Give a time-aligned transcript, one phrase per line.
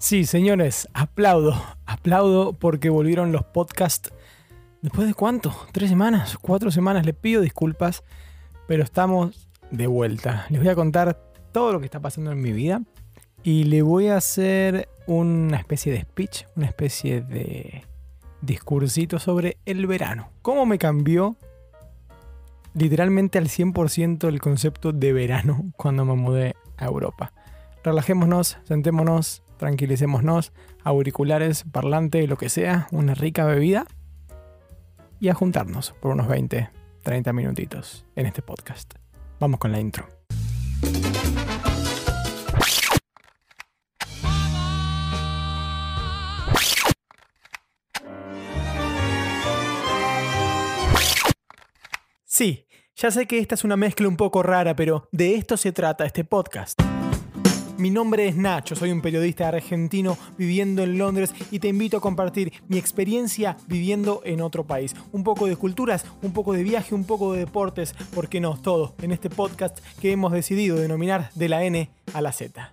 [0.00, 4.10] Sí, señores, aplaudo, aplaudo porque volvieron los podcasts.
[4.80, 5.54] ¿Después de cuánto?
[5.72, 6.38] ¿Tres semanas?
[6.40, 7.04] ¿Cuatro semanas?
[7.04, 8.02] Les pido disculpas,
[8.66, 10.46] pero estamos de vuelta.
[10.48, 11.20] Les voy a contar
[11.52, 12.82] todo lo que está pasando en mi vida
[13.42, 17.84] y le voy a hacer una especie de speech, una especie de
[18.40, 20.30] discursito sobre el verano.
[20.40, 21.36] ¿Cómo me cambió
[22.72, 27.34] literalmente al 100% el concepto de verano cuando me mudé a Europa?
[27.84, 33.86] Relajémonos, sentémonos, tranquilicémonos, auriculares, parlante, lo que sea, una rica bebida
[35.20, 36.70] y a juntarnos por unos 20,
[37.02, 38.94] 30 minutitos en este podcast.
[39.38, 40.08] Vamos con la intro.
[52.24, 55.72] Sí, ya sé que esta es una mezcla un poco rara, pero de esto se
[55.72, 56.80] trata este podcast.
[57.80, 62.00] Mi nombre es Nacho, soy un periodista argentino viviendo en Londres y te invito a
[62.02, 64.94] compartir mi experiencia viviendo en otro país.
[65.12, 68.60] Un poco de culturas, un poco de viaje, un poco de deportes, ¿por qué no?
[68.60, 72.70] Todo en este podcast que hemos decidido denominar de la N a la Z.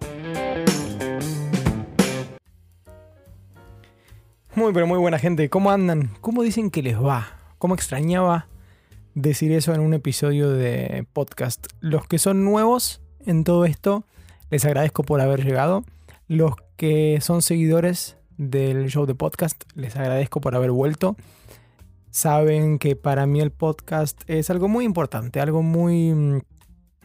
[4.56, 6.12] Muy pero muy buena gente, ¿cómo andan?
[6.20, 7.30] ¿Cómo dicen que les va?
[7.60, 8.50] ¿Cómo extrañaba
[9.16, 11.68] decir eso en un episodio de podcast?
[11.80, 14.04] Los que son nuevos en todo esto,
[14.50, 15.84] les agradezco por haber llegado.
[16.28, 21.16] Los que son seguidores del show de podcast, les agradezco por haber vuelto.
[22.12, 26.42] Saben que para mí el podcast es algo muy importante, algo muy,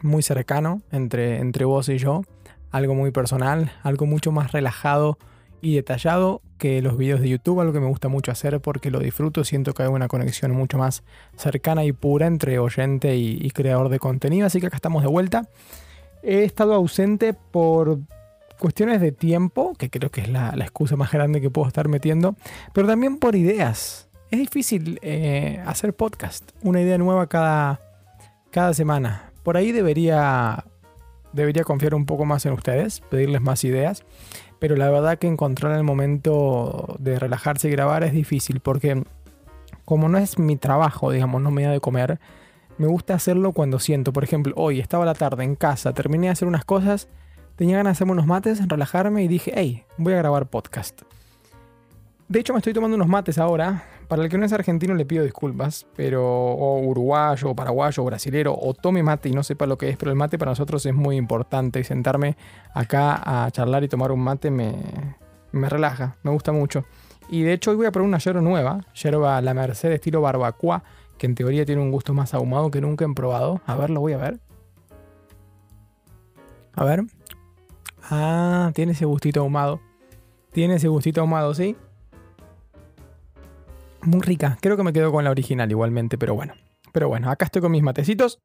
[0.01, 2.23] muy cercano entre, entre vos y yo,
[2.71, 5.17] algo muy personal, algo mucho más relajado
[5.61, 8.99] y detallado que los videos de YouTube, algo que me gusta mucho hacer porque lo
[8.99, 11.03] disfruto, siento que hay una conexión mucho más
[11.37, 15.09] cercana y pura entre oyente y, y creador de contenido, así que acá estamos de
[15.09, 15.47] vuelta.
[16.23, 17.99] He estado ausente por
[18.57, 22.35] cuestiones de tiempo, que creo que es la, excusa más grande que puedo estar metiendo,
[22.73, 24.07] pero también por ideas.
[24.31, 27.81] Es difícil eh, hacer podcast, una idea nueva cada,
[28.51, 29.31] cada semana.
[29.43, 30.63] Por ahí debería,
[31.33, 34.03] debería confiar un poco más en ustedes, pedirles más ideas,
[34.59, 39.03] pero la verdad que encontrar el momento de relajarse y grabar es difícil porque
[39.83, 42.19] como no es mi trabajo, digamos, no me da de comer,
[42.77, 44.13] me gusta hacerlo cuando siento.
[44.13, 47.07] Por ejemplo, hoy estaba la tarde en casa, terminé de hacer unas cosas,
[47.55, 51.01] tenía ganas de hacerme unos mates, relajarme y dije, hey, voy a grabar podcast.
[52.27, 53.83] De hecho, me estoy tomando unos mates ahora.
[54.07, 58.05] Para el que no es argentino le pido disculpas, pero o uruguayo, o paraguayo, o
[58.05, 60.85] brasilero, o tome mate y no sepa lo que es, pero el mate para nosotros
[60.85, 62.37] es muy importante y sentarme
[62.73, 64.75] acá a charlar y tomar un mate me,
[65.51, 66.85] me relaja, me gusta mucho.
[67.29, 70.83] Y de hecho hoy voy a probar una yerba nueva, yerba La Merced estilo barbacoa,
[71.17, 73.61] que en teoría tiene un gusto más ahumado que nunca he probado.
[73.65, 74.39] A ver, lo voy a ver.
[76.73, 77.03] A ver.
[78.03, 79.79] Ah, tiene ese gustito ahumado.
[80.51, 81.75] Tiene ese gustito ahumado, ¿sí?
[84.01, 84.57] Muy rica.
[84.61, 86.53] Creo que me quedo con la original igualmente, pero bueno.
[86.91, 88.39] Pero bueno, acá estoy con mis matecitos.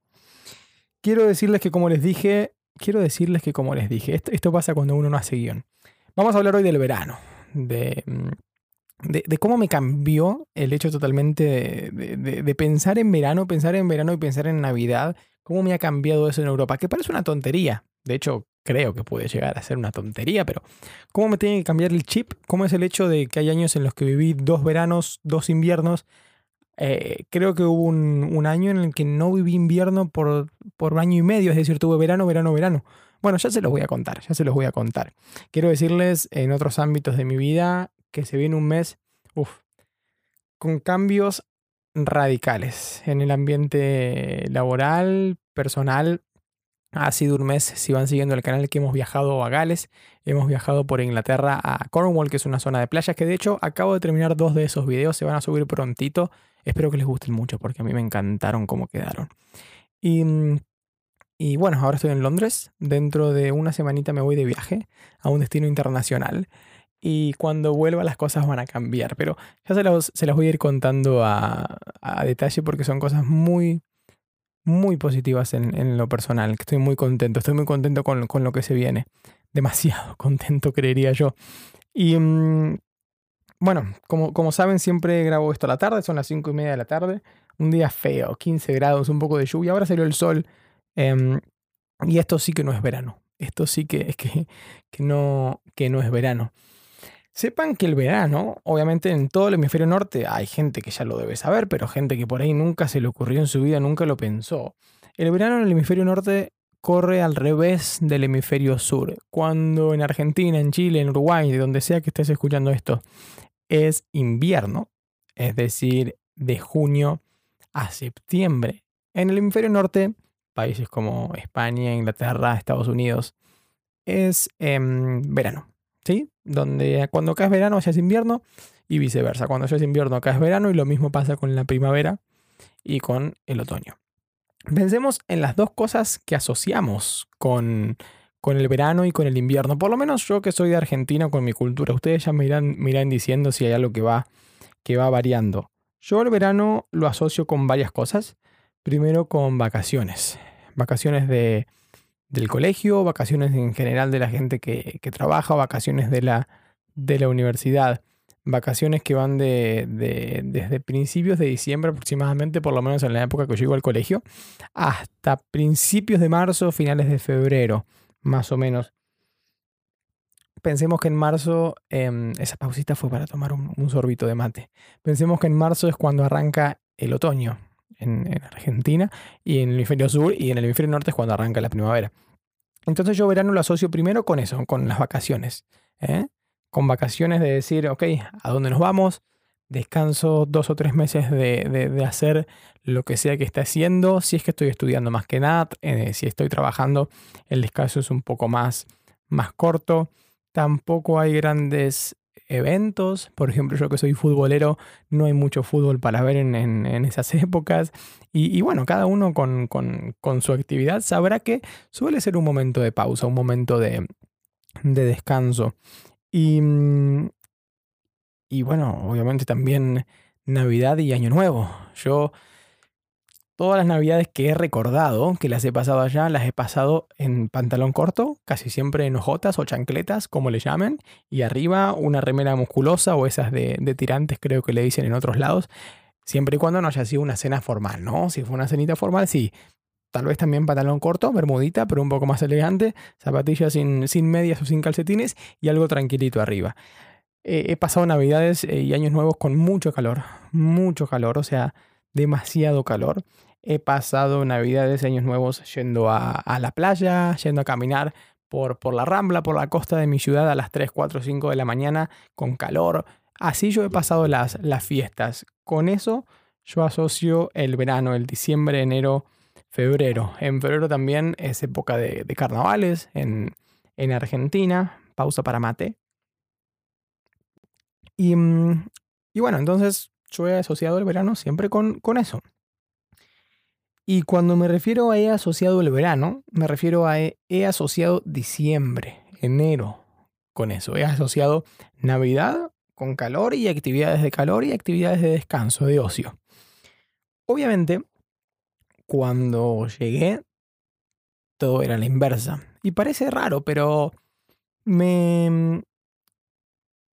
[1.00, 4.74] Quiero decirles que como les dije, quiero decirles que como les dije, esto, esto pasa
[4.74, 5.64] cuando uno no hace guion.
[6.16, 7.18] Vamos a hablar hoy del verano,
[7.54, 8.04] de
[9.02, 14.16] de, cómo me cambió el hecho totalmente de, pensar en verano, pensar en verano y
[14.16, 17.84] pensar en Navidad, cómo me ha cambiado eso en Europa, que parece una tontería.
[18.04, 20.62] De hecho, creo que puede llegar a ser una tontería, pero
[21.12, 23.76] cómo me tiene que cambiar el chip, cómo es el hecho de que hay años
[23.76, 26.04] en los que viví dos veranos, dos inviernos.
[26.76, 31.18] Eh, creo que hubo un, año en el que no viví invierno por, por año
[31.18, 32.84] y medio, es decir, tuve verano, verano, verano.
[33.20, 35.14] Bueno, ya se los voy a contar, ya se los voy a contar.
[35.50, 38.98] Quiero decirles en otros ámbitos de mi vida, que se viene un mes,
[40.58, 41.44] con cambios
[41.94, 46.22] radicales en el ambiente laboral, personal.
[46.92, 49.90] Ha sido un mes, si van siguiendo el canal, que hemos viajado a Gales,
[50.24, 53.58] hemos viajado por Inglaterra a Cornwall, que es una zona de playas, que de hecho
[53.60, 56.30] acabo de terminar dos de esos videos, se van a subir prontito.
[56.64, 59.28] Espero que les gusten mucho porque a mí me encantaron cómo quedaron.
[60.00, 60.24] Y,
[61.36, 64.88] y bueno, ahora estoy en Londres, dentro de una semanita me voy de viaje
[65.20, 66.48] a un destino internacional
[67.00, 69.16] y cuando vuelva las cosas van a cambiar.
[69.16, 69.36] Pero
[69.68, 71.78] ya se las, se voy a ir contando a,
[72.24, 73.82] detalle porque son cosas muy,
[74.64, 76.56] muy positivas en, lo personal.
[76.58, 79.06] Estoy muy contento, estoy muy contento con, lo que se viene.
[79.52, 81.34] Demasiado contento, creería yo.
[81.94, 82.78] Y mm,
[83.60, 86.72] bueno, como, como saben, siempre grabo esto a la tarde, son las 5 y media
[86.72, 87.22] de la tarde.
[87.58, 89.72] Un día feo, 15 grados, un poco de lluvia.
[89.72, 90.46] Ahora salió el sol.
[90.94, 91.40] Em,
[92.06, 93.20] y esto sí que no es verano.
[93.38, 94.46] Esto sí que es que,
[94.90, 96.52] que, no, que no es verano.
[97.38, 101.16] Sepan que el verano, obviamente en todo el hemisferio norte hay gente que ya lo
[101.16, 104.06] debe saber, pero gente que por ahí nunca se le ocurrió en su vida, nunca
[104.06, 104.74] lo pensó.
[105.14, 109.16] El verano en el hemisferio norte corre al revés del hemisferio sur.
[109.30, 113.04] Cuando en Argentina, en Chile, en Uruguay, de donde sea que estés escuchando esto,
[113.68, 114.88] es invierno,
[115.36, 117.22] es decir, de junio
[117.72, 118.82] a septiembre.
[119.14, 120.12] En el hemisferio norte,
[120.54, 123.36] países como España, Inglaterra, Estados Unidos,
[124.06, 125.68] es em, verano,
[126.44, 128.42] Donde cuando acá es verano ya es invierno
[128.88, 129.46] y viceversa.
[129.46, 132.20] Cuando ya es invierno acá es verano y lo mismo pasa con la primavera
[132.82, 133.98] y con el otoño.
[134.74, 137.96] Pensemos en las dos cosas que asociamos con,
[138.40, 139.78] con el verano y con el invierno.
[139.78, 141.94] Por lo menos yo que soy de Argentina con mi cultura.
[141.94, 144.26] Ustedes ya me irán, diciendo si hay algo que va,
[144.82, 145.70] que va variando.
[146.00, 148.36] Yo el verano lo asocio con varias cosas.
[148.82, 150.38] Primero con vacaciones.
[150.74, 151.66] Vacaciones de,
[152.28, 156.48] del colegio, vacaciones en general de la gente que, que trabaja, vacaciones de la,
[156.94, 158.02] de la universidad
[158.50, 159.86] vacaciones que van de,
[160.44, 163.82] desde principios de diciembre aproximadamente, por lo menos en la época que yo iba al
[163.82, 164.22] colegio,
[164.74, 167.86] hasta principios de marzo, finales de febrero,
[168.22, 168.92] más o menos.
[170.62, 174.70] Pensemos que en marzo, em, esa pausita fue para tomar un, sorbito de mate.
[175.02, 177.58] Pensemos que en marzo es cuando arranca el otoño
[177.96, 179.10] en, en Argentina
[179.44, 182.12] y en el hemisferio sur y en el hemisferio norte es cuando arranca la primavera.
[182.86, 185.64] Entonces yo verano lo asocio primero con eso, con las vacaciones.
[186.00, 186.26] ¿eh?
[186.70, 188.04] con vacaciones de decir, ok,
[188.42, 189.22] ¿a dónde nos vamos?
[189.68, 192.46] Descanso dos o tres meses de, hacer
[192.82, 194.20] lo que sea que esté haciendo.
[194.20, 197.08] Si es que estoy estudiando más que nada, eh, si estoy trabajando,
[197.48, 198.86] el descanso es un poco más,
[199.28, 200.10] más corto.
[200.52, 202.16] Tampoco hay grandes
[202.48, 203.30] eventos.
[203.34, 204.78] Por ejemplo, yo que soy futbolero,
[205.10, 207.92] no hay mucho fútbol para ver en, esas épocas.
[208.32, 211.60] Y, bueno, cada uno con, con, su actividad sabrá que
[211.90, 214.06] suele ser un momento de pausa, un momento de,
[214.82, 215.74] de descanso.
[216.30, 217.30] Y, mm,
[218.50, 220.06] y bueno, obviamente también
[220.44, 221.70] Navidad y Año Nuevo.
[221.94, 222.32] Yo
[223.58, 227.48] todas las Navidades que he recordado, que las he pasado allá, las he pasado en
[227.48, 232.54] pantalón corto, casi siempre en hojotas o chancletas, como le llamen, y arriba una remera
[232.54, 235.68] musculosa o esas de, tirantes creo que le dicen en otros lados,
[236.24, 238.30] siempre y cuando no haya sido una cena formal, ¿no?
[238.30, 239.52] Si fue una cenita formal, sí,
[240.12, 244.62] Tal vez también pantalón corto, bermudita, pero un poco más elegante, zapatillas sin, sin medias
[244.62, 246.76] o sin calcetines y algo tranquilito arriba.
[247.42, 250.22] he pasado navidades eh, y años nuevos con mucho calor,
[250.52, 251.74] mucho calor, o sea,
[252.14, 253.24] demasiado calor.
[253.62, 258.14] He pasado navidades y años nuevos yendo a, la playa, yendo a caminar
[258.48, 261.50] por, por la rambla, por la costa de mi ciudad a las 3, 4, 5
[261.50, 263.04] de la mañana con calor.
[263.38, 265.46] Así yo he pasado las, las fiestas.
[265.64, 266.24] Con eso
[266.64, 269.24] yo asocio el verano, el diciembre, enero,
[269.70, 270.34] febrero.
[270.40, 273.54] En febrero también es época de, carnavales en,
[274.12, 275.00] Argentina.
[275.14, 275.96] Pausa para mate.
[278.16, 278.86] Y, mm,
[279.32, 282.40] y, bueno, entonces yo he asociado el verano siempre con, con eso.
[284.10, 289.22] Y cuando me refiero a he asociado el verano, me refiero a he, asociado diciembre,
[289.42, 290.02] enero
[290.54, 290.96] con eso.
[290.96, 291.64] He asociado
[291.98, 296.38] Navidad con calor y actividades de calor y actividades de descanso, de ocio.
[297.44, 298.00] Obviamente,
[299.04, 300.40] cuando llegué,
[301.58, 302.62] todo era la inversa.
[302.82, 304.12] Y parece raro, pero
[304.84, 305.82] me,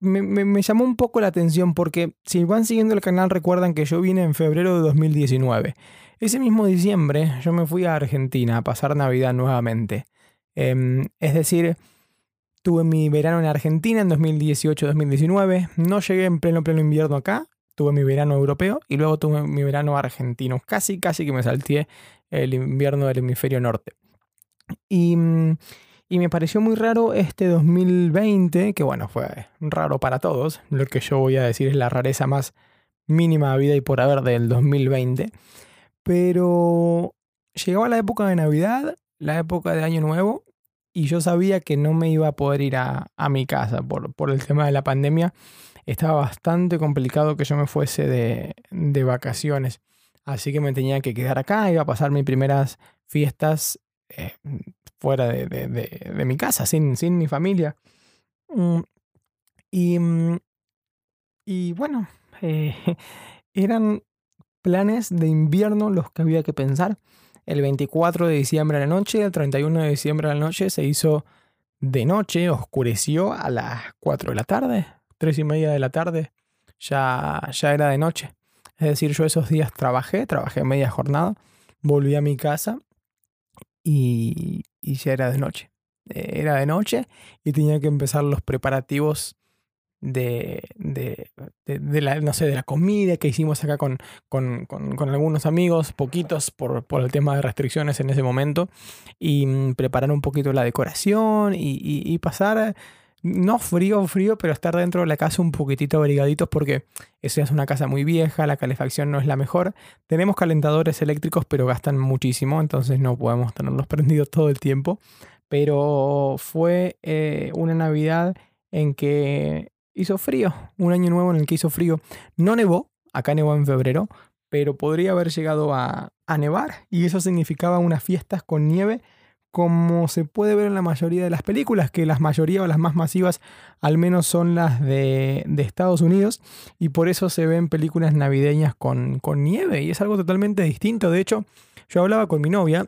[0.04, 4.00] me, llamó un poco la atención porque si van siguiendo el canal recuerdan que yo
[4.00, 5.74] vine en febrero de 2019.
[6.20, 10.04] Ese mismo diciembre yo me fui a Argentina a pasar Navidad nuevamente.
[10.54, 11.76] Em, es decir,
[12.62, 15.70] tuve mi verano en Argentina en 2018-2019.
[15.76, 19.62] No llegué en pleno pleno invierno acá tuve mi verano europeo y luego tuve mi
[19.62, 20.60] verano argentino.
[20.64, 21.88] Casi, casi que me salté
[22.30, 23.92] el invierno del hemisferio norte.
[24.88, 25.56] Y, mm,
[26.08, 30.60] y, me pareció muy raro este 2020, que bueno, fue raro para todos.
[30.70, 32.54] Lo que yo voy a decir es la rareza más
[33.06, 35.30] mínima de vida y por haber del 2020.
[36.02, 37.14] Pero
[37.54, 40.44] llegaba la época de Navidad, la época de Año Nuevo,
[40.92, 44.14] y yo sabía que no me iba a poder ir a, a mi casa por,
[44.14, 45.34] por el tema de la pandemia
[45.86, 49.80] estaba bastante complicado que yo me fuese de, de vacaciones.
[50.24, 54.34] Así que me tenía que quedar acá, iba a pasar mis primeras fiestas eh,
[55.00, 57.76] fuera de, de, de, mi casa, sin, sin mi familia.
[58.48, 58.80] Mm,
[59.70, 60.38] y, mm,
[61.46, 62.08] y bueno,
[62.42, 62.74] eh,
[63.54, 64.02] eran
[64.62, 66.98] planes de invierno los que había que pensar.
[67.46, 70.84] El 24 de diciembre a la noche, el 31 de diciembre a la noche se
[70.84, 71.24] hizo
[71.80, 74.86] de noche, oscureció a las 4 de la tarde,
[75.18, 76.32] tres y media de la tarde,
[76.78, 78.32] ya, ya era de noche.
[78.78, 81.34] Es decir, yo esos días trabajé, trabajé media jornada,
[81.82, 82.78] volví a mi casa
[83.84, 85.70] y, ya era de noche.
[86.06, 87.06] Era de noche
[87.44, 89.36] y tenía que empezar los preparativos
[90.00, 91.30] de, de,
[91.64, 93.98] de, la, no sé, de la comida que hicimos acá con,
[94.28, 98.68] con, con, algunos amigos, poquitos por, por, el tema de restricciones en ese momento,
[99.18, 102.76] y mm, preparar un poquito la decoración y, pasar,
[103.24, 106.84] no frío, frío, pero estar dentro de la casa un poquitito abrigaditos porque
[107.22, 109.74] esa es una casa muy vieja, la calefacción no es la mejor.
[110.06, 115.00] Tenemos calentadores eléctricos, pero gastan muchísimo, entonces no podemos tenerlos prendidos todo el tiempo.
[115.48, 118.36] Pero fue eh, una Navidad
[118.70, 122.00] en que hizo frío, un año nuevo en el que hizo frío.
[122.36, 124.08] No nevó, acá nevó en febrero,
[124.50, 129.02] pero podría haber llegado a, nevar y eso significaba unas fiestas con nieve
[129.54, 132.76] como se puede ver en la mayoría de las películas, que las mayoría o las
[132.76, 133.40] más masivas
[133.80, 136.42] al menos son las de, Estados Unidos
[136.80, 141.08] y por eso se ven películas navideñas con, con, nieve y es algo totalmente distinto.
[141.08, 141.44] De hecho,
[141.88, 142.86] yo hablaba con mi novia,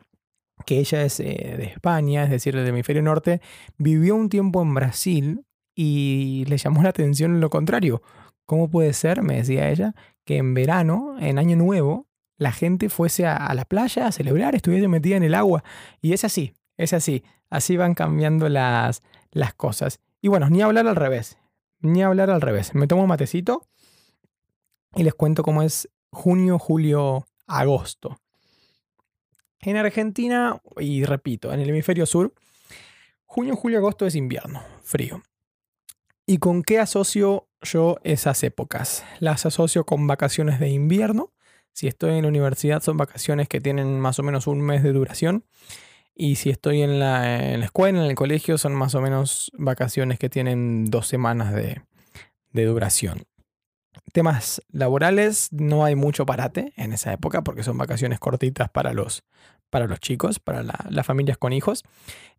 [0.65, 3.41] que ella es eh, de España, es decir, del hemisferio norte,
[3.79, 8.03] vivió un tiempo en Brasil y le llamó la atención lo contrario.
[8.45, 9.95] ¿Cómo puede ser, me decía ella,
[10.25, 14.89] que en verano, en Año Nuevo, la gente fuese a, la playa a celebrar, estuviese
[14.89, 15.65] metida en el agua?
[16.01, 17.25] Y es así, es así.
[17.49, 20.01] Así van cambiando las, las cosas.
[20.21, 21.39] Y bueno, ni hablar al revés.
[21.81, 22.75] Ni hablar al revés.
[22.75, 23.67] Me tomo un matecito
[24.95, 28.19] y les cuento cómo es junio, julio, agosto.
[29.61, 32.33] En Argentina, y repito, en el hemisferio sur,
[33.25, 35.23] junio, julio, agosto es invierno, frío.
[36.27, 39.05] ¿Y con qué asocio yo esas épocas?
[39.21, 41.33] Las asocio con vacaciones de invierno.
[41.77, 44.95] Si estoy en la universidad son vacaciones que tienen más o menos un mes de
[44.95, 45.45] duración.
[46.15, 50.31] Y si estoy en la, escuela, en el colegio, son más o menos vacaciones que
[50.31, 51.83] tienen dos semanas de,
[52.55, 53.25] duración.
[54.15, 59.25] Temas laborales, no hay mucho parate en esa época porque son vacaciones cortitas para los,
[59.69, 61.85] para los chicos, para las familias con hijos.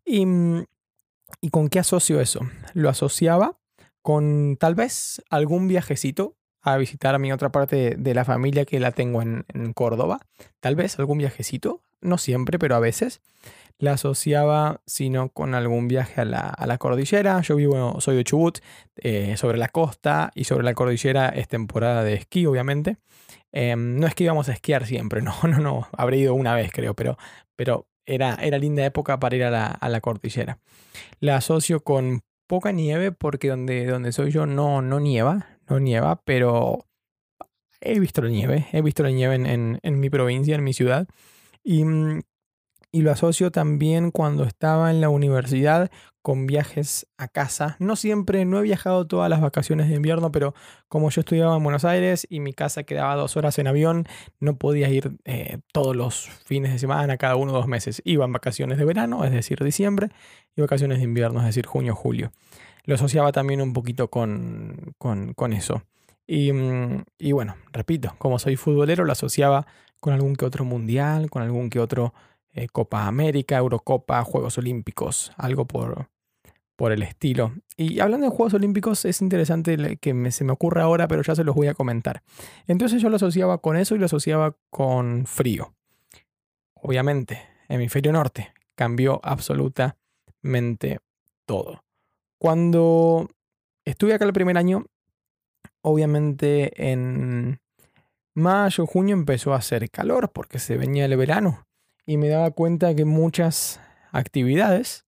[0.04, 0.26] Y,
[1.40, 2.40] ¿Y con qué asocio eso?
[2.74, 3.56] Lo asociaba
[4.02, 6.37] con tal vez algún viajecito
[6.72, 9.44] a visitar a mi otra parte de la familia que la tengo en,
[9.74, 10.20] Córdoba.
[10.60, 13.20] Tal vez algún viajecito, no siempre, pero a veces.
[13.78, 17.40] La asociaba, sino con algún viaje a la, cordillera.
[17.42, 18.58] Yo vivo, soy de Chubut,
[18.96, 22.96] eh, sobre la costa y sobre la cordillera es temporada de esquí, obviamente.
[23.52, 25.88] Em, no es que íbamos a esquiar siempre, no, no, no.
[25.96, 27.18] Habré ido una vez, creo, pero,
[27.56, 30.58] pero era, era linda época para ir a la, a la cordillera.
[31.20, 36.22] La asocio con poca nieve porque donde, donde soy yo no, no nieva, no nieva,
[36.24, 36.86] pero
[37.80, 41.06] he visto la nieve, he visto la nieve en, en, mi provincia, en mi ciudad.
[41.62, 42.22] Y, mm,
[42.90, 45.90] y, lo asocio también cuando estaba en la universidad
[46.22, 47.76] con viajes a casa.
[47.78, 50.54] No siempre, no he viajado todas las vacaciones de invierno, pero
[50.88, 54.06] como yo estudiaba en Buenos Aires y mi casa quedaba dos horas en avión,
[54.40, 58.02] no podía ir eh, todos los fines de semana, cada uno dos meses.
[58.04, 60.10] Iba en vacaciones de verano, es decir, diciembre,
[60.56, 62.32] y vacaciones de invierno, es decir, junio, julio.
[62.88, 65.82] Lo asociaba también un poquito con, con, eso.
[66.26, 69.66] Y, mm, y, bueno, repito, como soy futbolero, lo asociaba
[70.00, 72.14] con algún que otro mundial, con algún que otro
[72.54, 76.08] eh, Copa América, Eurocopa, Juegos Olímpicos, algo por,
[76.76, 77.52] por el estilo.
[77.76, 81.44] Y hablando de Juegos Olímpicos, es interesante que se me ocurra ahora, pero ya se
[81.44, 82.22] los voy a comentar.
[82.66, 85.74] Entonces yo lo asociaba con eso y lo asociaba con frío.
[86.72, 91.00] Obviamente, hemisferio norte cambió absolutamente
[91.44, 91.82] todo.
[92.38, 93.28] Cuando
[93.84, 94.86] estuve acá el primer año,
[95.82, 97.60] obviamente en
[98.34, 101.66] mayo, junio empezó a hacer calor porque se venía el verano
[102.06, 103.80] y me daba cuenta que muchas
[104.12, 105.04] actividades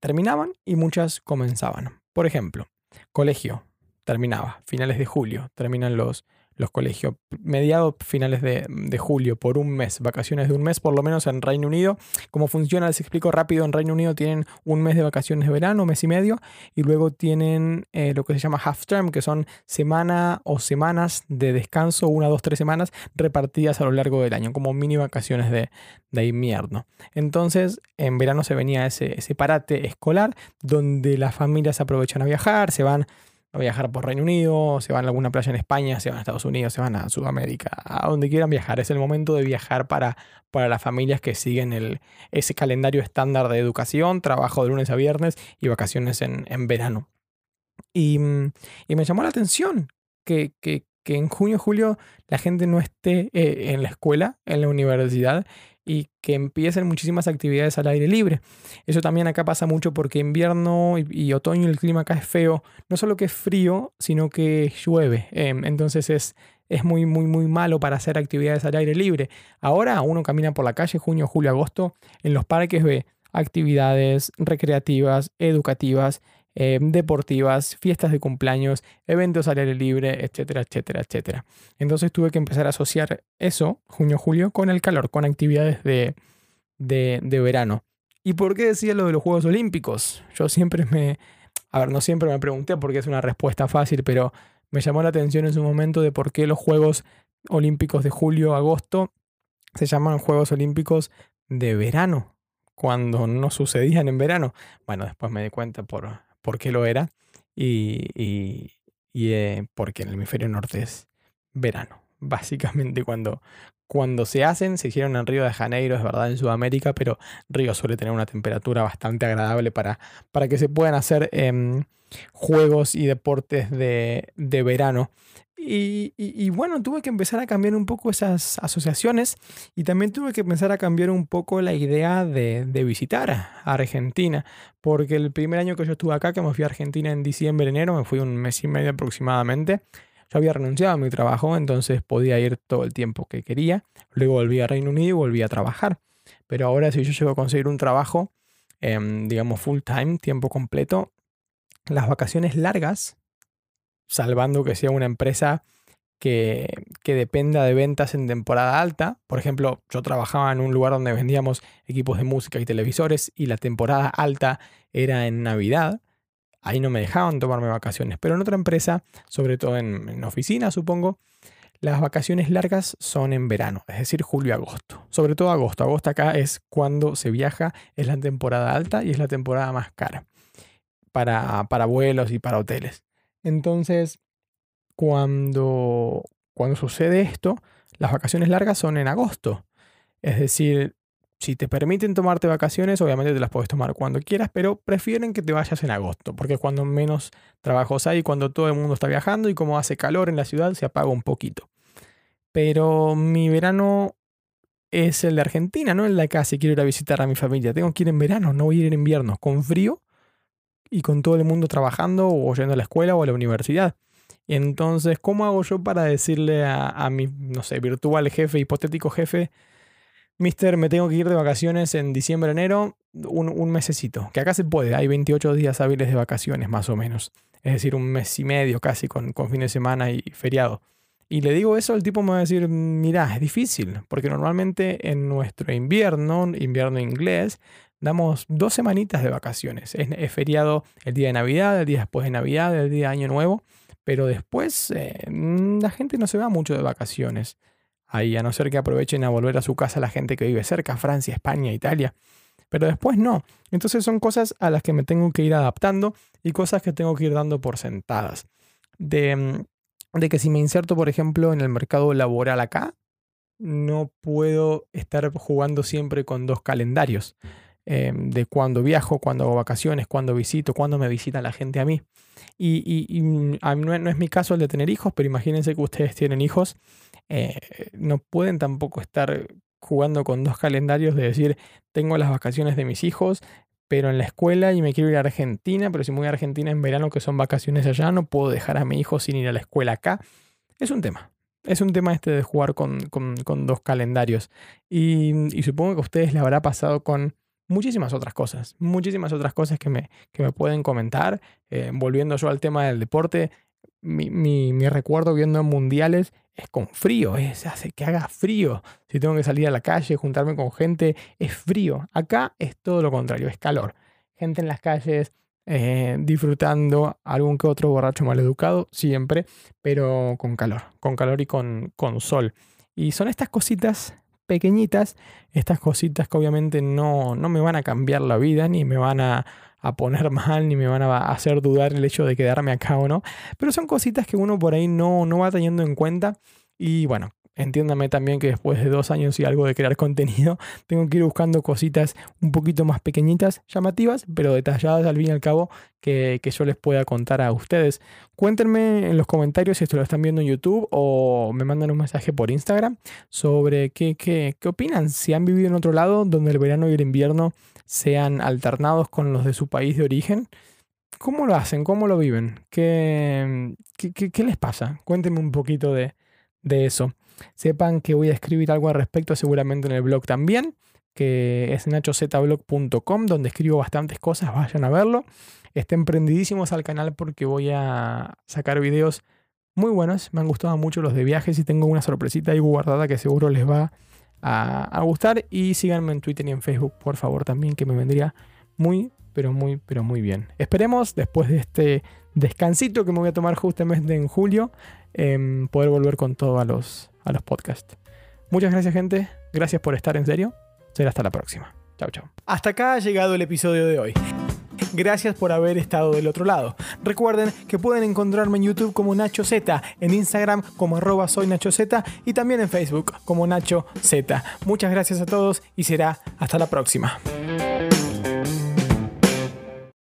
[0.00, 2.00] terminaban y muchas comenzaban.
[2.12, 2.68] Por ejemplo,
[3.12, 3.64] colegio
[4.04, 6.24] terminaba, finales de julio, terminan los,
[6.56, 7.14] los colegios.
[7.42, 11.42] Mediados, finales de, julio, por un mes, vacaciones de un mes, por lo menos en
[11.42, 11.98] Reino Unido.
[12.30, 13.64] Cómo funciona, les explico rápido.
[13.64, 16.38] En Reino Unido tienen un mes de vacaciones de verano, mes y medio,
[16.74, 21.24] y luego tienen eh, lo que se llama half term, que son semana o semanas
[21.28, 25.50] de descanso, una, dos, tres semanas repartidas a lo largo del año, como mini vacaciones
[25.50, 25.68] de,
[26.24, 26.86] invierno.
[27.14, 32.70] Entonces, en verano se venía ese, ese parate escolar, donde las familias aprovechan a viajar,
[32.70, 33.06] se van
[33.58, 36.44] viajar por Reino Unido, se van a alguna playa en España, se van a Estados
[36.44, 38.80] Unidos, se van a Sudamérica, a donde quieran viajar.
[38.80, 40.16] Es el momento de viajar para,
[40.50, 44.96] para las familias que siguen el, ese calendario estándar de educación, trabajo de lunes a
[44.96, 47.08] viernes y vacaciones en, verano.
[47.92, 49.88] Y, me llamó la atención
[50.24, 54.68] que, que, en junio, julio la gente no esté eh, en la escuela, en la
[54.68, 55.46] universidad,
[55.86, 58.40] y que empiecen muchísimas actividades al aire libre.
[58.86, 62.62] Eso también acá pasa mucho porque invierno y, otoño el clima acá es feo.
[62.88, 65.28] No solo que es frío, sino que llueve.
[65.30, 66.34] Em, entonces es,
[66.68, 69.30] es muy, muy, muy malo para hacer actividades al aire libre.
[69.60, 75.30] Ahora uno camina por la calle junio, julio, agosto, en los parques ve actividades recreativas,
[75.38, 76.22] educativas,
[76.56, 81.44] eh, deportivas, fiestas de cumpleaños, eventos al aire libre, etcétera, etcétera, etcétera.
[81.78, 86.14] Entonces tuve que empezar a asociar eso, junio-julio, con el calor, con actividades de,
[86.78, 87.84] de, de verano.
[88.24, 90.24] ¿Y por qué decía lo de los Juegos Olímpicos?
[90.34, 91.18] Yo siempre me...
[91.70, 94.32] A ver, no siempre me pregunté porque es una respuesta fácil, pero
[94.70, 97.04] me llamó la atención en su momento de por qué los Juegos
[97.48, 99.12] Olímpicos de julio-agosto
[99.74, 101.10] se llaman Juegos Olímpicos
[101.48, 102.34] de verano,
[102.74, 104.54] cuando no sucedían en verano.
[104.86, 106.08] Bueno, después me di cuenta por,
[106.46, 107.08] por qué lo era
[107.56, 111.08] y, y, eh, porque en el hemisferio norte es
[111.52, 112.00] verano.
[112.20, 113.42] Básicamente cuando,
[113.88, 117.74] cuando se hacen, se hicieron en Río de Janeiro, es verdad, en Sudamérica, pero Río
[117.74, 119.98] suele tener una temperatura bastante agradable para,
[120.30, 121.82] para que se puedan hacer em,
[122.32, 125.10] juegos y deportes de, de verano.
[125.58, 129.36] Y, bueno, tuve que empezar a cambiar un poco esas asociaciones
[129.74, 134.44] y también tuve que empezar a cambiar un poco la idea de, visitar a Argentina,
[134.80, 137.68] porque el primer año que yo estuve acá, que me fui a Argentina en diciembre,
[137.68, 139.80] enero, me fui un mes y medio aproximadamente,
[140.30, 144.34] yo había renunciado a mi trabajo, entonces podía ir todo el tiempo que quería, luego
[144.34, 145.98] volví a Reino Unido y volví a trabajar.
[146.46, 148.32] Pero ahora si yo llego a conseguir un trabajo,
[148.80, 151.12] em, digamos full time, tiempo completo,
[151.86, 153.16] las vacaciones largas
[154.06, 155.64] salvando que sea una empresa
[156.18, 156.68] que,
[157.04, 159.18] dependa de ventas en temporada alta.
[159.26, 163.46] Por ejemplo, yo trabajaba en un lugar donde vendíamos equipos de música y televisores y
[163.46, 164.60] la temporada alta
[164.92, 166.00] era en Navidad.
[166.62, 168.18] Ahí no me dejaban tomarme vacaciones.
[168.18, 171.18] Pero en otra empresa, sobre todo en, en oficina, supongo,
[171.80, 175.06] las vacaciones largas son en verano, es decir, julio-agosto.
[175.10, 175.84] Sobre todo agosto.
[175.84, 179.92] Agosto acá es cuando se viaja, es la temporada alta y es la temporada más
[179.94, 180.26] cara
[181.12, 183.05] para, para vuelos y para hoteles.
[183.46, 184.18] Entonces,
[184.96, 187.54] cuando, cuando sucede esto,
[187.96, 189.64] las vacaciones largas son en agosto.
[190.20, 190.96] Es decir,
[191.38, 195.42] si te permiten tomarte vacaciones, obviamente te las puedes tomar cuando quieras, pero prefieren que
[195.42, 199.06] te vayas en agosto, porque es cuando menos trabajos hay, cuando todo el mundo está
[199.06, 201.68] viajando y como hace calor en la ciudad, se apaga un poquito.
[202.50, 204.16] Pero mi verano
[204.90, 207.36] es el de Argentina, no el de acá, si quiero ir a visitar a mi
[207.36, 207.72] familia.
[207.72, 210.02] Tengo que ir en verano, no voy a ir en invierno, con frío
[210.90, 213.96] y con todo el mundo trabajando o yendo a la escuela o a la universidad.
[214.48, 219.50] Entonces, ¿cómo hago yo para decirle a, mi, no sé, virtual jefe, hipotético jefe,
[220.38, 224.30] Mister, me tengo que ir de vacaciones en diciembre, enero, un, un mesecito?
[224.34, 227.32] Que acá se puede, hay 28 días hábiles de vacaciones más o menos.
[227.62, 230.82] Es decir, un mes y medio casi con, con fin de semana y feriado.
[231.28, 235.10] Y le digo eso, el tipo me va a decir, mira, es difícil, porque normalmente
[235.10, 237.58] en nuestro invierno, invierno inglés,
[238.00, 239.94] damos dos semanitas de vacaciones.
[239.94, 243.28] Es, feriado el día de Navidad, el día después de Navidad, el día de Año
[243.28, 243.62] Nuevo,
[244.04, 247.58] pero después eh, mm, la gente no se va mucho de vacaciones.
[248.06, 250.62] Ahí, a no ser que aprovechen a volver a su casa la gente que vive
[250.62, 252.14] cerca, Francia, España, Italia.
[252.68, 253.44] Pero después no.
[253.70, 257.14] Entonces son cosas a las que me tengo que ir adaptando y cosas que tengo
[257.14, 258.46] que ir dando por sentadas.
[258.98, 259.64] De, mm,
[260.20, 262.94] de que si me inserto, por ejemplo, en el mercado laboral acá,
[263.58, 267.36] no puedo estar jugando siempre con dos calendarios.
[267.88, 271.84] Em, de cuándo viajo, cuándo hago vacaciones, cuándo visito, cuándo me visita la gente a
[271.84, 272.02] mí.
[272.58, 276.40] Y, mm, no, es mi caso el de tener hijos, pero imagínense que ustedes tienen
[276.40, 276.76] hijos,
[277.28, 277.56] eh,
[277.92, 279.46] no pueden tampoco estar
[279.78, 281.56] jugando con dos calendarios de decir,
[281.92, 283.40] tengo las vacaciones de mis hijos,
[283.86, 286.72] pero en la escuela y me quiero ir a Argentina, pero si voy a Argentina
[286.72, 289.52] en verano, que son vacaciones allá, no puedo dejar a mi hijo sin ir a
[289.52, 290.20] la escuela acá.
[290.80, 291.30] Es un tema.
[291.62, 292.98] Es un tema este de jugar con,
[293.66, 294.50] dos calendarios.
[294.88, 297.34] Y, y, supongo que a ustedes les habrá pasado con
[297.68, 301.40] muchísimas otras cosas, muchísimas otras cosas que me, que me pueden comentar.
[301.70, 303.50] Eh, volviendo yo al tema del deporte,
[304.00, 308.82] mi, mi, recuerdo viendo en mundiales es con frío, es, hace que haga frío.
[309.08, 312.08] Si tengo que salir a la calle, juntarme con gente, es frío.
[312.12, 313.94] Acá es todo lo contrario, es calor.
[314.36, 315.32] Gente en las calles
[315.66, 319.44] eh, disfrutando, algún que otro borracho maleducado, siempre,
[319.82, 322.54] pero con calor, con calor y con, con sol.
[322.94, 324.14] Y son estas cositas
[324.46, 325.16] pequeñitas,
[325.52, 329.20] estas cositas que obviamente no, no me van a cambiar la vida, ni me van
[329.20, 329.46] a,
[329.80, 333.08] a, poner mal, ni me van a hacer dudar el hecho de quedarme acá o
[333.08, 333.22] no,
[333.58, 336.38] pero son cositas que uno por ahí no, no va teniendo en cuenta.
[336.78, 341.08] Y bueno, Entiéndame también que después de dos años y algo de crear contenido, tengo
[341.08, 345.40] que ir buscando cositas un poquito más pequeñitas, llamativas, pero detalladas al fin y al
[345.40, 348.00] cabo que, yo les pueda contar a ustedes.
[348.36, 351.98] Cuéntenme en los comentarios si esto lo están viendo en YouTube o me mandan un
[351.98, 352.96] mensaje por Instagram
[353.28, 356.94] sobre qué, qué, qué opinan, si han vivido en otro lado donde el verano y
[356.94, 357.52] el invierno
[357.86, 360.48] sean alternados con los de su país de origen.
[361.18, 361.84] ¿Cómo lo hacen?
[361.84, 362.60] ¿Cómo lo viven?
[362.68, 365.00] ¿Qué, qué, les pasa?
[365.04, 366.14] Cuéntenme un poquito de,
[366.62, 367.14] de eso.
[367.54, 370.74] Sepan que voy a escribir algo al respecto seguramente en el blog también.
[371.14, 375.24] que es nachozblog.com, donde escribo bastantes cosas, vayan a verlo.
[375.72, 379.22] Estén prendidísimos al canal porque voy a sacar videos
[379.74, 380.32] muy buenos.
[380.32, 383.48] Me han gustado mucho los de viajes y tengo una sorpresita ahí guardada que seguro
[383.48, 383.92] les va
[384.42, 385.46] a, a gustar.
[385.48, 388.34] Y síganme en Twitter y en Facebook, por favor, también, que me vendría
[388.76, 390.48] muy, pero muy, pero muy bien.
[390.58, 392.02] Esperemos, después de este
[392.34, 394.70] descansito que me voy a tomar justamente en julio,
[395.16, 397.96] em, poder volver con todo a los, a los podcasts.
[398.50, 399.28] Muchas gracias, gente.
[399.52, 400.54] Gracias por estar en serio.
[400.92, 401.74] Será hasta la próxima.
[401.98, 402.30] Chao, chao.
[402.44, 404.14] Hasta acá ha llegado el episodio de hoy.
[404.92, 406.76] Gracias por haber estado del otro lado.
[407.02, 411.70] Recuerden que pueden encontrarme en YouTube como Nacho Z, en Instagram como arroba soy Nacho
[412.24, 414.44] y también en Facebook como Nacho Z.
[414.64, 417.18] Muchas gracias a todos y será hasta la próxima.